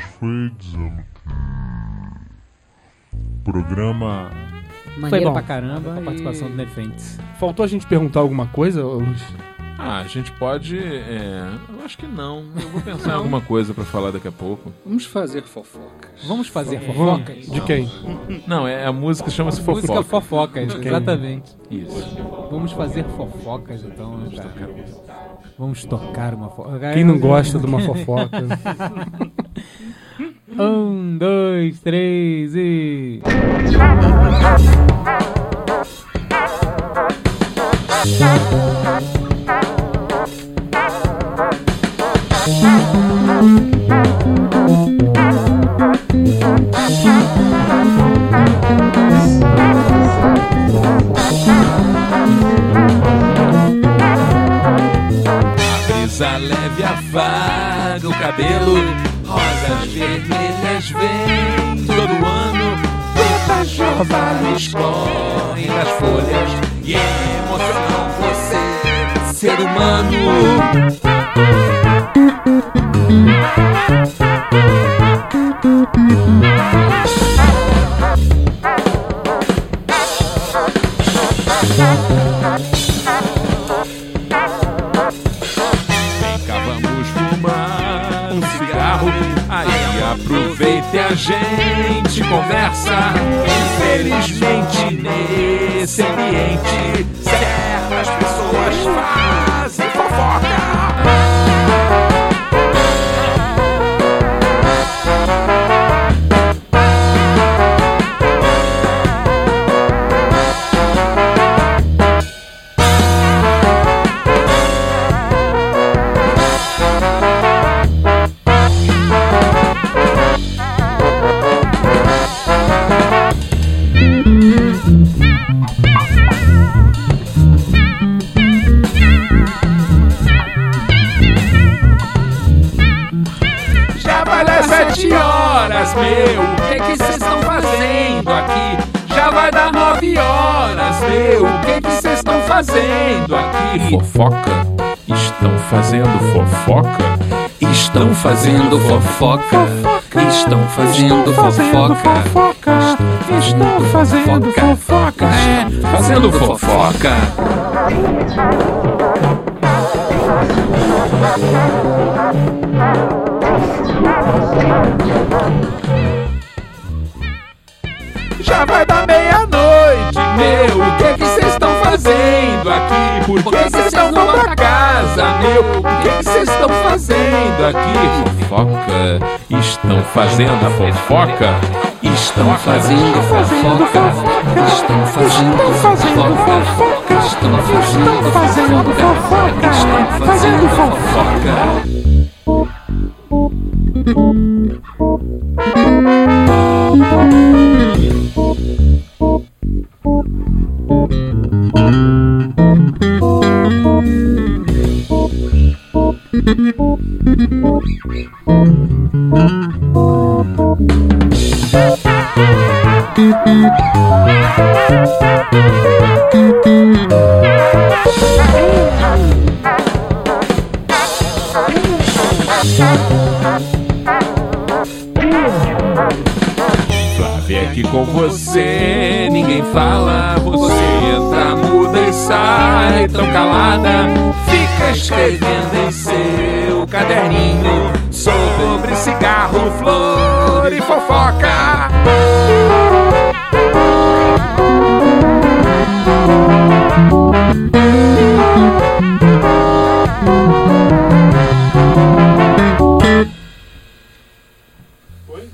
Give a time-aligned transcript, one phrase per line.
[0.00, 1.32] foi dizendo que
[3.16, 4.30] o programa
[4.84, 5.32] Foi Maneiro bom.
[5.32, 5.94] pra caramba.
[5.94, 7.18] A e- participação do Nefentes.
[7.38, 9.22] Faltou a gente perguntar alguma coisa, Luiz?
[9.82, 10.76] Ah, a gente pode.
[10.78, 12.44] é, Eu acho que não.
[12.54, 14.70] Eu vou pensar em alguma coisa pra falar daqui a pouco.
[14.84, 16.22] Vamos fazer fofocas.
[16.28, 16.96] Vamos fazer Vamos?
[16.96, 17.46] fofocas?
[17.50, 17.90] De quem?
[18.46, 20.02] Não, é a música chama-se Música Fofoca.
[20.06, 20.86] fofocas, quem?
[20.86, 21.56] exatamente.
[21.70, 22.06] Isso.
[22.50, 24.74] Vamos fazer fofocas, então, né, cara?
[25.58, 26.92] Vamos tocar uma fofoca.
[26.92, 28.38] Quem não gosta de uma fofoca?
[30.62, 33.22] Um, dois, três e.
[55.56, 58.74] A brisa leve afaga o cabelo,
[59.30, 62.80] rosas vermelhas vêm todo ano.
[63.64, 66.50] De orvalho correm das folhas
[66.82, 68.62] e emocionam você,
[69.34, 70.16] ser humano.
[90.12, 93.12] Aproveita e a gente conversa.
[93.78, 99.49] Infelizmente, nesse ambiente, certas pessoas fazem
[135.94, 136.42] meu.
[136.42, 139.14] O que que vocês estão fazendo aqui?
[139.14, 141.44] Já vai dar nove horas, meu.
[141.44, 143.90] O que que vocês estão fazendo aqui?
[143.90, 144.66] Fofoca?
[145.08, 147.10] Estão fazendo fofoca?
[147.60, 149.66] Estão fazendo fofoca.
[150.28, 152.96] Estão fazendo fofoca.
[153.38, 155.26] Estão fazendo fofoca.
[155.26, 157.10] É, fazendo fofoca.
[168.42, 170.82] Já vai dar meia-noite, meu.
[170.82, 173.24] O que que vocês estão fazendo aqui?
[173.26, 175.60] Por que vocês estão vão pra casa, meu?
[175.78, 178.48] O que que vocês estão fazendo aqui?
[178.48, 179.20] Fofoca.
[179.50, 181.54] Estão fazendo fofoca?
[182.02, 183.12] Estão fazendo
[183.86, 184.60] fofoca.
[184.66, 185.56] Estão fazendo
[186.46, 187.14] fofoca.
[187.26, 187.52] Estão
[188.32, 189.68] fazendo fofoca.
[189.70, 191.99] Estão fazendo fofoca.
[227.16, 230.36] Flávia aqui com você, ninguém fala.
[230.38, 234.08] Você entra, muda e sai tão calada.
[234.46, 235.90] Fica escrevendo em
[239.00, 242.39] cigarro, flor e fofoca.